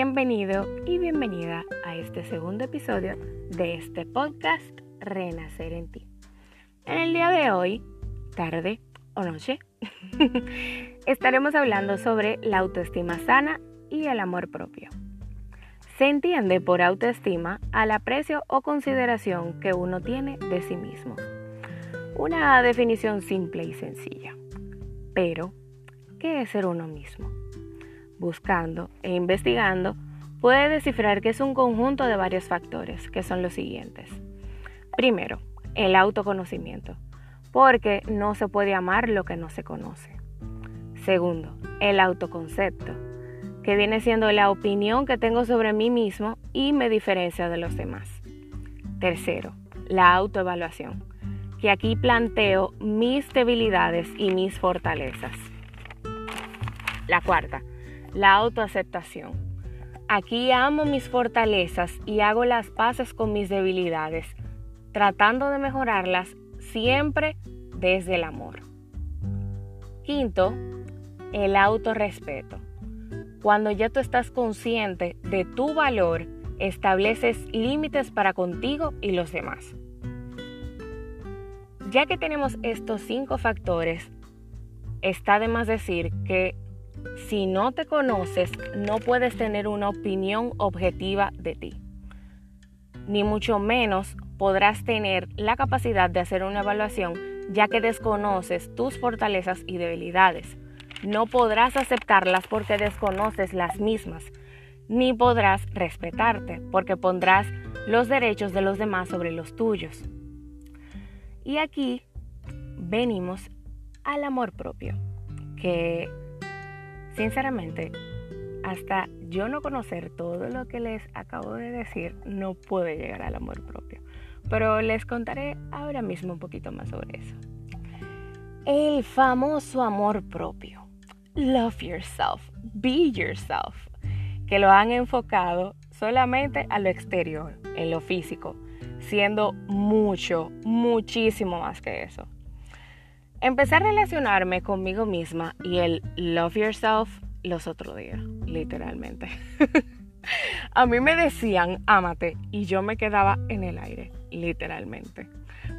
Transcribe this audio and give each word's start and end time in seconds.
Bienvenido 0.00 0.64
y 0.86 0.96
bienvenida 0.98 1.64
a 1.84 1.96
este 1.96 2.22
segundo 2.22 2.62
episodio 2.62 3.16
de 3.50 3.74
este 3.74 4.06
podcast 4.06 4.62
Renacer 5.00 5.72
en 5.72 5.90
ti. 5.90 6.06
En 6.84 6.98
el 6.98 7.12
día 7.12 7.30
de 7.30 7.50
hoy, 7.50 7.82
tarde 8.36 8.80
o 9.14 9.24
noche, 9.24 9.58
estaremos 11.06 11.56
hablando 11.56 11.98
sobre 11.98 12.38
la 12.42 12.58
autoestima 12.58 13.18
sana 13.26 13.60
y 13.90 14.06
el 14.06 14.20
amor 14.20 14.48
propio. 14.48 14.88
Se 15.96 16.08
entiende 16.08 16.60
por 16.60 16.80
autoestima 16.80 17.58
al 17.72 17.90
aprecio 17.90 18.44
o 18.46 18.62
consideración 18.62 19.58
que 19.58 19.72
uno 19.72 20.00
tiene 20.00 20.38
de 20.38 20.62
sí 20.62 20.76
mismo. 20.76 21.16
Una 22.16 22.62
definición 22.62 23.20
simple 23.20 23.64
y 23.64 23.74
sencilla. 23.74 24.36
Pero, 25.12 25.52
¿qué 26.20 26.42
es 26.42 26.50
ser 26.50 26.66
uno 26.66 26.86
mismo? 26.86 27.37
Buscando 28.18 28.90
e 29.02 29.14
investigando, 29.14 29.96
puede 30.40 30.68
descifrar 30.68 31.20
que 31.20 31.30
es 31.30 31.40
un 31.40 31.54
conjunto 31.54 32.04
de 32.04 32.16
varios 32.16 32.44
factores, 32.44 33.10
que 33.10 33.22
son 33.22 33.42
los 33.42 33.54
siguientes. 33.54 34.08
Primero, 34.96 35.40
el 35.74 35.94
autoconocimiento, 35.96 36.96
porque 37.52 38.02
no 38.08 38.34
se 38.34 38.48
puede 38.48 38.74
amar 38.74 39.08
lo 39.08 39.24
que 39.24 39.36
no 39.36 39.48
se 39.48 39.64
conoce. 39.64 40.16
Segundo, 41.04 41.56
el 41.80 42.00
autoconcepto, 42.00 42.92
que 43.62 43.76
viene 43.76 44.00
siendo 44.00 44.30
la 44.32 44.50
opinión 44.50 45.06
que 45.06 45.18
tengo 45.18 45.44
sobre 45.44 45.72
mí 45.72 45.90
mismo 45.90 46.38
y 46.52 46.72
me 46.72 46.88
diferencia 46.88 47.48
de 47.48 47.58
los 47.58 47.76
demás. 47.76 48.08
Tercero, 48.98 49.52
la 49.88 50.14
autoevaluación, 50.14 51.04
que 51.60 51.70
aquí 51.70 51.96
planteo 51.96 52.72
mis 52.80 53.32
debilidades 53.32 54.08
y 54.16 54.30
mis 54.30 54.58
fortalezas. 54.58 55.36
La 57.08 57.20
cuarta, 57.20 57.62
la 58.14 58.34
autoaceptación. 58.34 59.32
Aquí 60.08 60.50
amo 60.52 60.84
mis 60.84 61.08
fortalezas 61.08 61.92
y 62.06 62.20
hago 62.20 62.44
las 62.44 62.70
paces 62.70 63.12
con 63.12 63.32
mis 63.32 63.48
debilidades, 63.48 64.26
tratando 64.92 65.50
de 65.50 65.58
mejorarlas 65.58 66.34
siempre 66.58 67.36
desde 67.76 68.14
el 68.14 68.24
amor. 68.24 68.62
Quinto, 70.02 70.54
el 71.32 71.56
autorrespeto. 71.56 72.58
Cuando 73.42 73.70
ya 73.70 73.90
tú 73.90 74.00
estás 74.00 74.30
consciente 74.30 75.16
de 75.22 75.44
tu 75.44 75.74
valor, 75.74 76.26
estableces 76.58 77.46
límites 77.52 78.10
para 78.10 78.32
contigo 78.32 78.94
y 79.00 79.12
los 79.12 79.30
demás. 79.30 79.76
Ya 81.90 82.06
que 82.06 82.18
tenemos 82.18 82.58
estos 82.62 83.00
cinco 83.02 83.38
factores, 83.38 84.10
está 85.02 85.38
de 85.38 85.48
más 85.48 85.66
decir 85.66 86.10
que 86.24 86.54
si 87.28 87.46
no 87.46 87.72
te 87.72 87.86
conoces, 87.86 88.50
no 88.76 88.98
puedes 88.98 89.36
tener 89.36 89.68
una 89.68 89.88
opinión 89.88 90.52
objetiva 90.58 91.30
de 91.34 91.54
ti. 91.54 91.72
Ni 93.06 93.24
mucho 93.24 93.58
menos 93.58 94.16
podrás 94.36 94.84
tener 94.84 95.28
la 95.36 95.56
capacidad 95.56 96.10
de 96.10 96.20
hacer 96.20 96.42
una 96.44 96.60
evaluación 96.60 97.14
ya 97.50 97.68
que 97.68 97.80
desconoces 97.80 98.74
tus 98.74 98.98
fortalezas 98.98 99.62
y 99.66 99.78
debilidades. 99.78 100.56
No 101.02 101.26
podrás 101.26 101.76
aceptarlas 101.76 102.46
porque 102.46 102.76
desconoces 102.76 103.52
las 103.52 103.80
mismas, 103.80 104.24
ni 104.88 105.12
podrás 105.12 105.64
respetarte 105.72 106.60
porque 106.70 106.96
pondrás 106.96 107.46
los 107.86 108.08
derechos 108.08 108.52
de 108.52 108.62
los 108.62 108.78
demás 108.78 109.08
sobre 109.08 109.32
los 109.32 109.56
tuyos. 109.56 110.04
Y 111.44 111.58
aquí 111.58 112.02
venimos 112.76 113.48
al 114.04 114.24
amor 114.24 114.52
propio, 114.52 114.94
que 115.56 116.10
Sinceramente, 117.18 117.90
hasta 118.62 119.08
yo 119.28 119.48
no 119.48 119.60
conocer 119.60 120.08
todo 120.10 120.48
lo 120.48 120.68
que 120.68 120.78
les 120.78 121.02
acabo 121.14 121.54
de 121.54 121.72
decir, 121.72 122.14
no 122.24 122.54
puedo 122.54 122.86
llegar 122.86 123.22
al 123.22 123.34
amor 123.34 123.66
propio. 123.66 124.00
Pero 124.48 124.80
les 124.82 125.04
contaré 125.04 125.56
ahora 125.72 126.00
mismo 126.00 126.34
un 126.34 126.38
poquito 126.38 126.70
más 126.70 126.90
sobre 126.90 127.18
eso. 127.18 127.34
El 128.66 129.02
famoso 129.02 129.82
amor 129.82 130.22
propio. 130.28 130.86
Love 131.34 131.82
yourself, 131.82 132.40
be 132.72 133.10
yourself. 133.10 133.74
Que 134.46 134.60
lo 134.60 134.70
han 134.70 134.92
enfocado 134.92 135.74
solamente 135.90 136.66
a 136.70 136.78
lo 136.78 136.88
exterior, 136.88 137.58
en 137.74 137.90
lo 137.90 138.00
físico, 138.00 138.54
siendo 139.00 139.54
mucho, 139.66 140.52
muchísimo 140.64 141.58
más 141.62 141.80
que 141.80 142.04
eso. 142.04 142.28
Empecé 143.40 143.76
a 143.76 143.78
relacionarme 143.78 144.62
conmigo 144.62 145.06
misma 145.06 145.54
y 145.62 145.78
el 145.78 146.02
love 146.16 146.56
yourself 146.56 147.08
los 147.44 147.68
otros 147.68 147.96
días, 147.96 148.18
literalmente. 148.46 149.28
a 150.74 150.86
mí 150.86 150.98
me 151.00 151.14
decían, 151.14 151.82
ámate, 151.86 152.36
y 152.50 152.64
yo 152.64 152.82
me 152.82 152.96
quedaba 152.96 153.38
en 153.48 153.62
el 153.62 153.78
aire, 153.78 154.10
literalmente, 154.32 155.28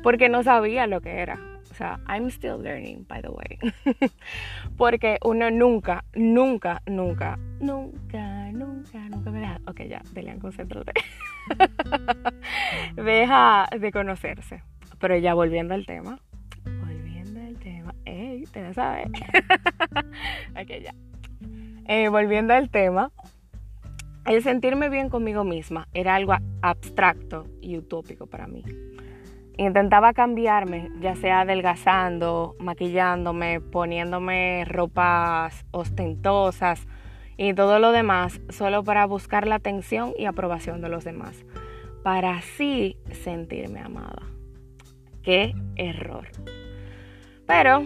porque 0.04 0.30
no 0.30 0.42
sabía 0.42 0.88
lo 0.88 1.02
que 1.02 1.20
era. 1.20 1.38
O 1.70 1.76
sea, 1.76 2.00
I'm 2.08 2.28
still 2.28 2.62
learning, 2.62 3.06
by 3.08 3.22
the 3.22 3.30
way. 3.30 3.60
porque 4.78 5.18
uno 5.24 5.52
nunca, 5.52 6.06
nunca, 6.14 6.82
nunca, 6.86 7.38
nunca, 7.60 8.52
nunca, 8.52 9.00
nunca 9.10 9.32
me 9.32 9.40
deja. 9.40 9.60
Ok, 9.68 9.82
ya, 9.88 10.02
Delian, 10.14 10.40
concéntrate. 10.40 10.94
deja 12.96 13.68
de 13.78 13.92
conocerse. 13.92 14.64
Pero 15.00 15.18
ya 15.18 15.34
volviendo 15.34 15.74
al 15.74 15.86
tema, 15.86 16.20
te 18.52 18.74
sabes. 18.74 19.08
ok, 20.52 20.70
ya. 20.84 20.94
Eh, 21.88 22.10
volviendo 22.10 22.54
al 22.54 22.70
tema, 22.70 23.12
el 24.26 24.44
sentirme 24.44 24.90
bien 24.90 25.10
conmigo 25.10 25.44
misma 25.44 25.88
era 25.94 26.16
algo 26.16 26.36
abstracto 26.62 27.46
y 27.62 27.78
utópico 27.78 28.28
para 28.28 28.48
mí. 28.48 28.64
Intentaba 29.58 30.14
cambiarme, 30.14 30.90
ya 31.02 31.16
sea 31.16 31.42
adelgazando, 31.42 32.56
maquillándome, 32.60 33.60
poniéndome 33.60 34.66
ropas 34.66 35.66
ostentosas 35.72 36.88
y 37.38 37.54
todo 37.54 37.80
lo 37.80 37.92
demás, 37.92 38.40
solo 38.50 38.84
para 38.84 39.06
buscar 39.06 39.48
la 39.48 39.56
atención 39.56 40.14
y 40.18 40.26
aprobación 40.26 40.82
de 40.82 40.90
los 40.90 41.04
demás, 41.04 41.44
para 42.04 42.38
así 42.38 42.98
sentirme 43.12 43.80
amada. 43.80 44.22
¡Qué 45.24 45.54
error! 45.76 46.28
Pero 47.48 47.84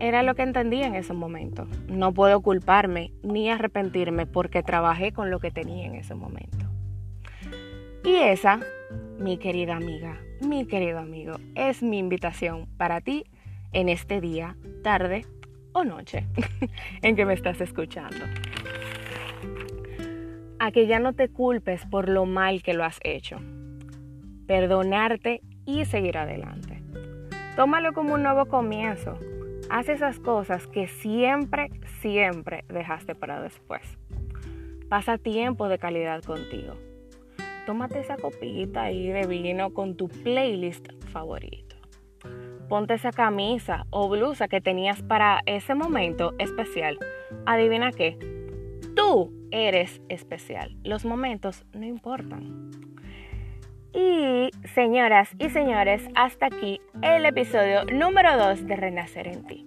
era 0.00 0.22
lo 0.22 0.34
que 0.34 0.42
entendía 0.42 0.86
en 0.86 0.94
ese 0.94 1.12
momento. 1.12 1.66
No 1.88 2.12
puedo 2.12 2.40
culparme 2.40 3.12
ni 3.22 3.50
arrepentirme 3.50 4.26
porque 4.26 4.62
trabajé 4.62 5.12
con 5.12 5.30
lo 5.30 5.40
que 5.40 5.50
tenía 5.50 5.86
en 5.86 5.94
ese 5.94 6.14
momento. 6.14 6.66
Y 8.04 8.14
esa, 8.14 8.60
mi 9.18 9.38
querida 9.38 9.76
amiga, 9.76 10.18
mi 10.40 10.66
querido 10.66 10.98
amigo, 10.98 11.34
es 11.54 11.82
mi 11.82 11.98
invitación 11.98 12.66
para 12.76 13.00
ti 13.00 13.24
en 13.72 13.88
este 13.88 14.20
día, 14.20 14.56
tarde 14.82 15.26
o 15.72 15.84
noche 15.84 16.24
en 17.02 17.16
que 17.16 17.24
me 17.24 17.34
estás 17.34 17.60
escuchando. 17.60 18.24
A 20.60 20.70
que 20.72 20.86
ya 20.86 20.98
no 20.98 21.12
te 21.12 21.28
culpes 21.28 21.84
por 21.86 22.08
lo 22.08 22.24
mal 22.24 22.62
que 22.62 22.74
lo 22.74 22.84
has 22.84 22.98
hecho. 23.02 23.38
Perdonarte 24.46 25.42
y 25.66 25.84
seguir 25.84 26.18
adelante. 26.18 26.82
Tómalo 27.56 27.92
como 27.92 28.14
un 28.14 28.22
nuevo 28.22 28.46
comienzo 28.46 29.18
Haz 29.70 29.88
esas 29.88 30.18
cosas 30.18 30.66
que 30.66 30.88
siempre, 30.88 31.70
siempre 32.00 32.64
dejaste 32.68 33.14
para 33.14 33.42
después. 33.42 33.82
Pasa 34.88 35.18
tiempo 35.18 35.68
de 35.68 35.78
calidad 35.78 36.22
contigo. 36.22 36.74
Tómate 37.66 38.00
esa 38.00 38.16
copita 38.16 38.84
ahí 38.84 39.08
de 39.08 39.26
vino 39.26 39.74
con 39.74 39.94
tu 39.94 40.08
playlist 40.08 40.88
favorito. 41.12 41.76
Ponte 42.68 42.94
esa 42.94 43.12
camisa 43.12 43.86
o 43.90 44.08
blusa 44.08 44.48
que 44.48 44.62
tenías 44.62 45.02
para 45.02 45.42
ese 45.44 45.74
momento 45.74 46.34
especial. 46.38 46.98
Adivina 47.44 47.92
qué. 47.92 48.18
Tú 48.96 49.32
eres 49.50 50.00
especial. 50.08 50.76
Los 50.82 51.04
momentos 51.04 51.66
no 51.74 51.84
importan. 51.84 52.70
Y 54.00 54.52
señoras 54.76 55.34
y 55.40 55.48
señores, 55.48 56.08
hasta 56.14 56.46
aquí 56.46 56.80
el 57.02 57.26
episodio 57.26 57.84
número 57.84 58.38
2 58.38 58.68
de 58.68 58.76
Renacer 58.76 59.26
en 59.26 59.44
ti. 59.44 59.66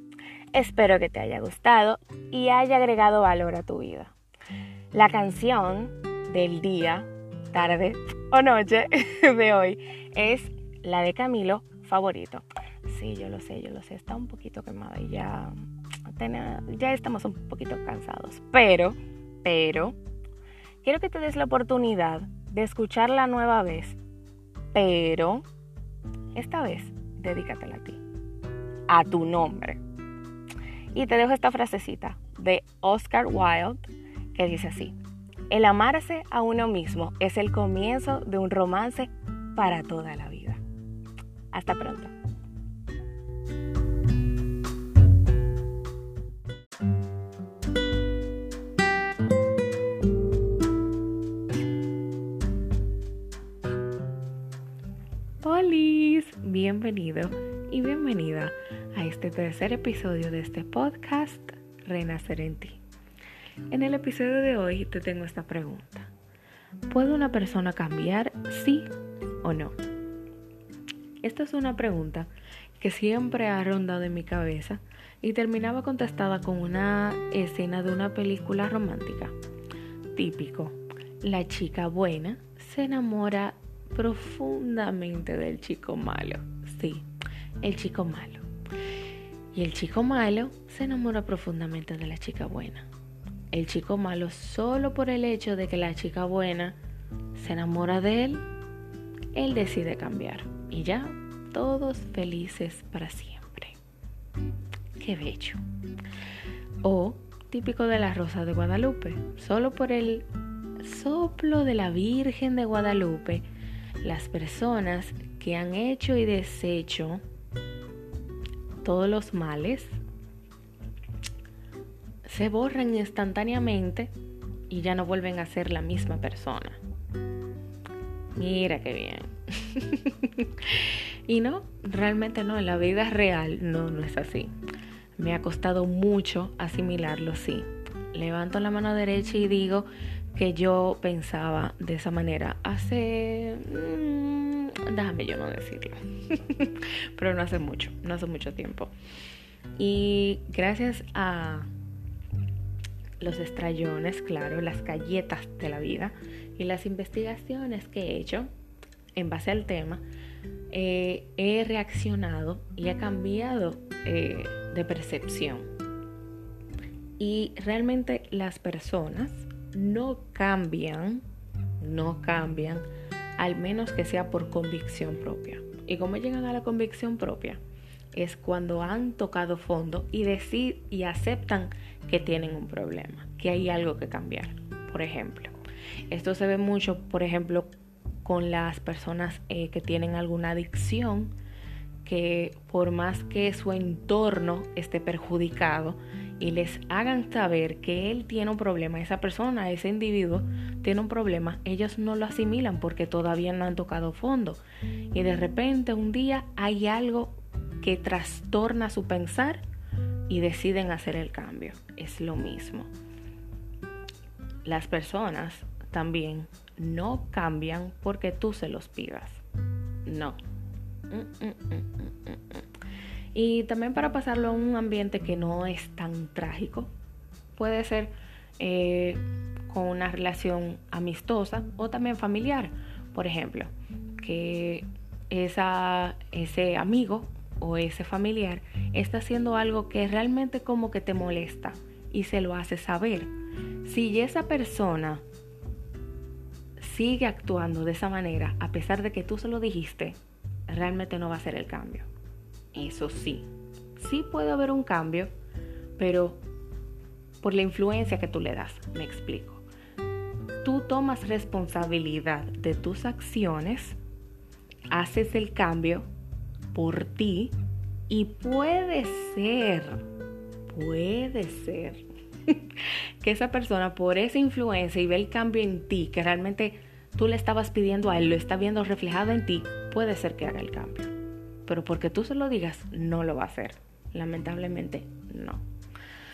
Espero 0.53 0.99
que 0.99 1.09
te 1.09 1.19
haya 1.19 1.41
gustado 1.41 1.99
y 2.31 2.47
haya 2.47 2.77
agregado 2.77 3.19
valor 3.19 3.55
a 3.55 3.63
tu 3.63 3.79
vida. 3.79 4.15
La 4.93 5.09
canción 5.09 6.01
del 6.31 6.61
día, 6.61 7.05
tarde 7.51 7.91
o 8.31 8.41
noche 8.41 8.87
de 9.21 9.53
hoy 9.53 10.11
es 10.15 10.49
la 10.81 11.01
de 11.01 11.13
Camilo 11.13 11.63
favorito. 11.83 12.41
Sí, 12.99 13.17
yo 13.17 13.27
lo 13.27 13.41
sé, 13.41 13.61
yo 13.61 13.69
lo 13.71 13.81
sé, 13.81 13.95
está 13.95 14.15
un 14.15 14.27
poquito 14.27 14.63
quemada 14.63 14.97
y 14.97 15.09
ya, 15.09 15.51
ya 16.77 16.93
estamos 16.93 17.25
un 17.25 17.33
poquito 17.49 17.75
cansados. 17.85 18.41
Pero, 18.53 18.93
pero, 19.43 19.93
quiero 20.85 21.01
que 21.01 21.09
te 21.09 21.19
des 21.19 21.35
la 21.35 21.43
oportunidad 21.43 22.21
de 22.21 22.63
escucharla 22.63 23.27
nueva 23.27 23.61
vez 23.63 23.97
pero 24.73 25.43
esta 26.35 26.61
vez 26.61 26.83
dedícatela 27.19 27.75
a 27.75 27.83
ti, 27.83 27.97
a 28.87 29.03
tu 29.03 29.25
nombre. 29.25 29.79
Y 30.93 31.07
te 31.07 31.15
dejo 31.15 31.31
esta 31.31 31.51
frasecita 31.51 32.17
de 32.37 32.63
Oscar 32.81 33.27
Wilde 33.27 33.79
que 34.33 34.47
dice 34.47 34.67
así, 34.67 34.93
El 35.49 35.65
amarse 35.65 36.23
a 36.31 36.41
uno 36.41 36.67
mismo 36.67 37.13
es 37.19 37.37
el 37.37 37.51
comienzo 37.51 38.21
de 38.21 38.37
un 38.37 38.49
romance 38.49 39.09
para 39.55 39.83
toda 39.83 40.15
la 40.15 40.29
vida. 40.29 40.55
Hasta 41.51 41.75
pronto. 41.75 42.20
Bienvenida 58.13 58.51
a 58.97 59.05
este 59.05 59.31
tercer 59.31 59.71
episodio 59.71 60.31
de 60.31 60.41
este 60.41 60.65
podcast 60.65 61.39
Renacer 61.87 62.41
en 62.41 62.57
ti. 62.57 62.71
En 63.69 63.83
el 63.83 63.93
episodio 63.93 64.41
de 64.41 64.57
hoy 64.57 64.83
te 64.83 64.99
tengo 64.99 65.23
esta 65.23 65.43
pregunta. 65.43 66.09
¿Puede 66.91 67.13
una 67.13 67.31
persona 67.31 67.71
cambiar 67.71 68.33
sí 68.65 68.83
o 69.43 69.53
no? 69.53 69.71
Esta 71.23 71.43
es 71.43 71.53
una 71.53 71.77
pregunta 71.77 72.27
que 72.81 72.91
siempre 72.91 73.47
ha 73.47 73.63
rondado 73.63 74.03
en 74.03 74.13
mi 74.13 74.25
cabeza 74.25 74.81
y 75.21 75.31
terminaba 75.31 75.81
contestada 75.81 76.41
con 76.41 76.57
una 76.57 77.13
escena 77.31 77.81
de 77.81 77.93
una 77.93 78.13
película 78.13 78.67
romántica. 78.67 79.29
Típico, 80.17 80.69
la 81.21 81.47
chica 81.47 81.87
buena 81.87 82.39
se 82.57 82.83
enamora 82.83 83.53
profundamente 83.95 85.37
del 85.37 85.61
chico 85.61 85.95
malo. 85.95 86.41
Sí, 86.81 87.01
el 87.61 87.75
chico 87.75 88.05
malo. 88.05 88.39
Y 89.53 89.63
el 89.63 89.73
chico 89.73 90.03
malo 90.03 90.49
se 90.67 90.85
enamora 90.85 91.25
profundamente 91.25 91.97
de 91.97 92.07
la 92.07 92.17
chica 92.17 92.45
buena 92.45 92.85
el 93.51 93.65
chico 93.65 93.97
malo 93.97 94.29
solo 94.29 94.93
por 94.93 95.09
el 95.09 95.25
hecho 95.25 95.55
de 95.55 95.67
que 95.67 95.77
la 95.77 95.93
chica 95.93 96.25
buena 96.25 96.73
se 97.35 97.53
enamora 97.53 98.01
de 98.01 98.25
él, 98.25 98.39
él 99.35 99.53
decide 99.53 99.97
cambiar. 99.97 100.41
Y 100.69 100.83
ya, 100.83 101.05
todos 101.53 101.97
felices 102.13 102.85
para 102.91 103.09
siempre. 103.09 103.75
Qué 104.99 105.15
bello. 105.15 105.55
O 106.81 107.13
típico 107.49 107.83
de 107.83 107.99
la 107.99 108.13
Rosa 108.13 108.45
de 108.45 108.53
Guadalupe, 108.53 109.13
solo 109.35 109.71
por 109.71 109.91
el 109.91 110.23
soplo 111.03 111.65
de 111.65 111.73
la 111.73 111.89
Virgen 111.89 112.55
de 112.55 112.65
Guadalupe, 112.65 113.43
las 114.05 114.29
personas 114.29 115.13
que 115.39 115.57
han 115.57 115.75
hecho 115.75 116.15
y 116.15 116.23
deshecho 116.23 117.19
todos 118.83 119.09
los 119.09 119.33
males 119.33 119.87
se 122.25 122.49
borran 122.49 122.95
instantáneamente 122.95 124.09
y 124.69 124.81
ya 124.81 124.95
no 124.95 125.05
vuelven 125.05 125.39
a 125.39 125.45
ser 125.45 125.71
la 125.71 125.81
misma 125.81 126.17
persona. 126.17 126.71
Mira 128.35 128.79
qué 128.81 128.93
bien. 128.93 130.47
y 131.27 131.41
no, 131.41 131.63
realmente 131.83 132.43
no, 132.43 132.57
en 132.57 132.65
la 132.65 132.77
vida 132.77 133.09
real 133.09 133.59
no, 133.61 133.89
no 133.89 134.03
es 134.03 134.17
así. 134.17 134.49
Me 135.17 135.33
ha 135.35 135.41
costado 135.41 135.85
mucho 135.85 136.51
asimilarlo, 136.57 137.35
sí. 137.35 137.63
Levanto 138.13 138.59
la 138.59 138.71
mano 138.71 138.93
derecha 138.95 139.37
y 139.37 139.47
digo 139.47 139.85
que 140.35 140.53
yo 140.53 140.97
pensaba 141.01 141.75
de 141.79 141.95
esa 141.95 142.11
manera 142.11 142.57
hace... 142.63 143.57
Mm, 143.69 144.95
déjame 144.95 145.25
yo 145.25 145.37
no 145.37 145.47
decirlo. 145.47 145.95
Pero 147.17 147.33
no 147.33 147.41
hace 147.41 147.59
mucho, 147.59 147.91
no 148.03 148.13
hace 148.13 148.25
mucho 148.25 148.53
tiempo. 148.53 148.89
Y 149.77 150.39
gracias 150.49 151.03
a 151.13 151.65
los 153.19 153.39
estrellones, 153.39 154.21
claro, 154.21 154.61
las 154.61 154.83
galletas 154.83 155.47
de 155.59 155.69
la 155.69 155.79
vida 155.79 156.11
y 156.57 156.63
las 156.63 156.85
investigaciones 156.85 157.87
que 157.87 158.01
he 158.01 158.17
hecho 158.17 158.47
en 159.15 159.29
base 159.29 159.51
al 159.51 159.65
tema, 159.65 159.99
eh, 160.71 161.27
he 161.37 161.63
reaccionado 161.63 162.61
y 162.75 162.89
he 162.89 162.97
cambiado 162.97 163.77
eh, 164.05 164.43
de 164.73 164.85
percepción. 164.85 165.59
Y 167.19 167.53
realmente 167.63 168.23
las 168.31 168.57
personas 168.57 169.31
no 169.75 170.19
cambian, 170.33 171.21
no 171.83 172.21
cambian, 172.21 172.79
al 173.37 173.55
menos 173.55 173.91
que 173.91 174.05
sea 174.05 174.31
por 174.31 174.49
convicción 174.49 175.17
propia. 175.17 175.61
¿Y 175.91 175.97
cómo 175.97 176.15
llegan 176.15 176.45
a 176.45 176.53
la 176.53 176.63
convicción 176.63 177.17
propia? 177.17 177.59
Es 178.13 178.37
cuando 178.37 178.81
han 178.81 179.11
tocado 179.11 179.57
fondo 179.57 180.07
y, 180.09 180.23
decir, 180.23 180.83
y 180.89 181.03
aceptan 181.03 181.69
que 182.07 182.17
tienen 182.17 182.55
un 182.55 182.69
problema, 182.69 183.27
que 183.37 183.49
hay 183.49 183.67
algo 183.67 183.97
que 183.97 184.07
cambiar. 184.07 184.47
Por 184.93 185.01
ejemplo, 185.01 185.49
esto 186.09 186.33
se 186.33 186.47
ve 186.47 186.57
mucho, 186.57 186.97
por 187.09 187.23
ejemplo, 187.23 187.65
con 188.23 188.51
las 188.51 188.79
personas 188.79 189.41
eh, 189.49 189.67
que 189.67 189.81
tienen 189.81 190.15
alguna 190.15 190.51
adicción, 190.51 191.35
que 192.05 192.55
por 192.71 192.91
más 192.91 193.25
que 193.25 193.51
su 193.51 193.73
entorno 193.73 194.63
esté 194.77 195.01
perjudicado 195.01 195.97
y 196.41 196.49
les 196.49 196.81
hagan 196.89 197.31
saber 197.31 197.77
que 197.77 198.09
él 198.09 198.25
tiene 198.25 198.49
un 198.49 198.57
problema, 198.57 198.99
esa 198.99 199.21
persona, 199.21 199.69
ese 199.69 199.89
individuo 199.89 200.41
tiene 200.81 200.99
un 200.99 201.07
problema, 201.07 201.59
ellos 201.65 201.99
no 201.99 202.15
lo 202.15 202.25
asimilan 202.25 202.79
porque 202.79 203.05
todavía 203.05 203.53
no 203.53 203.63
han 203.63 203.75
tocado 203.75 204.11
fondo. 204.11 204.57
Y 204.81 205.21
de 205.21 205.35
repente 205.35 205.93
un 205.93 206.11
día 206.11 206.45
hay 206.55 206.87
algo 206.87 207.31
que 207.83 207.95
trastorna 207.95 208.89
su 208.89 209.05
pensar 209.05 209.61
y 210.29 210.39
deciden 210.39 210.89
hacer 210.89 211.15
el 211.15 211.31
cambio. 211.31 211.73
Es 211.95 212.19
lo 212.19 212.35
mismo. 212.35 212.85
Las 214.65 214.87
personas 214.87 215.53
también 215.91 216.47
no 216.75 217.27
cambian 217.29 217.91
porque 218.01 218.31
tú 218.31 218.51
se 218.51 218.67
los 218.67 218.87
pidas. 218.87 219.29
No. 220.07 220.33
Mm, 221.03 221.45
mm, 221.45 221.75
mm, 221.75 222.70
y 223.33 223.63
también 223.63 223.93
para 223.93 224.11
pasarlo 224.11 224.49
a 224.49 224.51
un 224.51 224.75
ambiente 224.75 225.19
que 225.19 225.35
no 225.35 225.65
es 225.65 225.89
tan 225.95 226.27
trágico, 226.33 226.87
puede 227.55 227.83
ser 227.83 228.09
eh, 228.59 229.15
con 229.73 229.87
una 229.87 230.09
relación 230.09 230.77
amistosa 230.91 231.63
o 231.77 231.89
también 231.89 232.15
familiar. 232.15 232.69
Por 233.13 233.27
ejemplo, 233.27 233.65
que 234.21 234.83
esa, 235.29 236.15
ese 236.31 236.77
amigo 236.77 237.25
o 237.59 237.77
ese 237.77 238.03
familiar 238.03 238.61
está 238.93 239.19
haciendo 239.19 239.55
algo 239.55 239.87
que 239.87 240.07
realmente 240.07 240.61
como 240.61 240.91
que 240.91 241.01
te 241.01 241.13
molesta 241.13 241.71
y 242.11 242.23
se 242.23 242.41
lo 242.41 242.55
hace 242.55 242.77
saber. 242.77 243.25
Si 243.85 244.19
esa 244.19 244.47
persona 244.47 245.19
sigue 246.95 247.25
actuando 247.25 247.85
de 247.85 247.93
esa 247.93 248.09
manera, 248.09 248.55
a 248.59 248.71
pesar 248.71 249.01
de 249.01 249.11
que 249.11 249.23
tú 249.23 249.37
se 249.37 249.47
lo 249.47 249.59
dijiste, 249.59 250.13
realmente 250.67 251.19
no 251.19 251.29
va 251.29 251.35
a 251.35 251.39
ser 251.39 251.55
el 251.55 251.65
cambio. 251.65 252.03
Eso 252.73 253.09
sí, 253.09 253.43
sí 254.09 254.23
puede 254.31 254.51
haber 254.51 254.71
un 254.71 254.83
cambio, 254.83 255.27
pero 255.97 256.37
por 257.41 257.53
la 257.53 257.61
influencia 257.61 258.19
que 258.19 258.27
tú 258.27 258.39
le 258.39 258.53
das, 258.53 258.73
me 258.93 259.03
explico. 259.03 259.61
Tú 260.63 260.81
tomas 260.87 261.27
responsabilidad 261.27 262.43
de 262.43 262.75
tus 262.75 263.05
acciones, 263.05 263.95
haces 264.89 265.35
el 265.35 265.53
cambio 265.53 266.03
por 266.73 267.05
ti 267.05 267.51
y 268.07 268.25
puede 268.25 269.05
ser, 269.35 269.83
puede 270.75 271.43
ser 271.43 271.95
que 273.23 273.31
esa 273.31 273.51
persona 273.51 273.95
por 273.95 274.17
esa 274.17 274.37
influencia 274.37 275.01
y 275.01 275.07
ve 275.07 275.15
el 275.15 275.29
cambio 275.29 275.61
en 275.61 275.87
ti 275.87 276.09
que 276.11 276.23
realmente 276.23 276.79
tú 277.17 277.27
le 277.27 277.35
estabas 277.35 277.71
pidiendo 277.71 278.09
a 278.09 278.17
él, 278.17 278.29
lo 278.29 278.35
está 278.35 278.55
viendo 278.55 278.83
reflejado 278.83 279.31
en 279.31 279.45
ti, 279.45 279.63
puede 279.93 280.15
ser 280.15 280.35
que 280.35 280.45
haga 280.45 280.59
el 280.59 280.71
cambio. 280.71 281.10
Pero 281.65 281.83
porque 281.83 282.09
tú 282.09 282.23
se 282.23 282.35
lo 282.35 282.49
digas, 282.49 282.79
no 282.91 283.23
lo 283.23 283.35
va 283.35 283.43
a 283.43 283.45
hacer. 283.45 283.71
Lamentablemente, 284.13 285.05
no. 285.33 285.70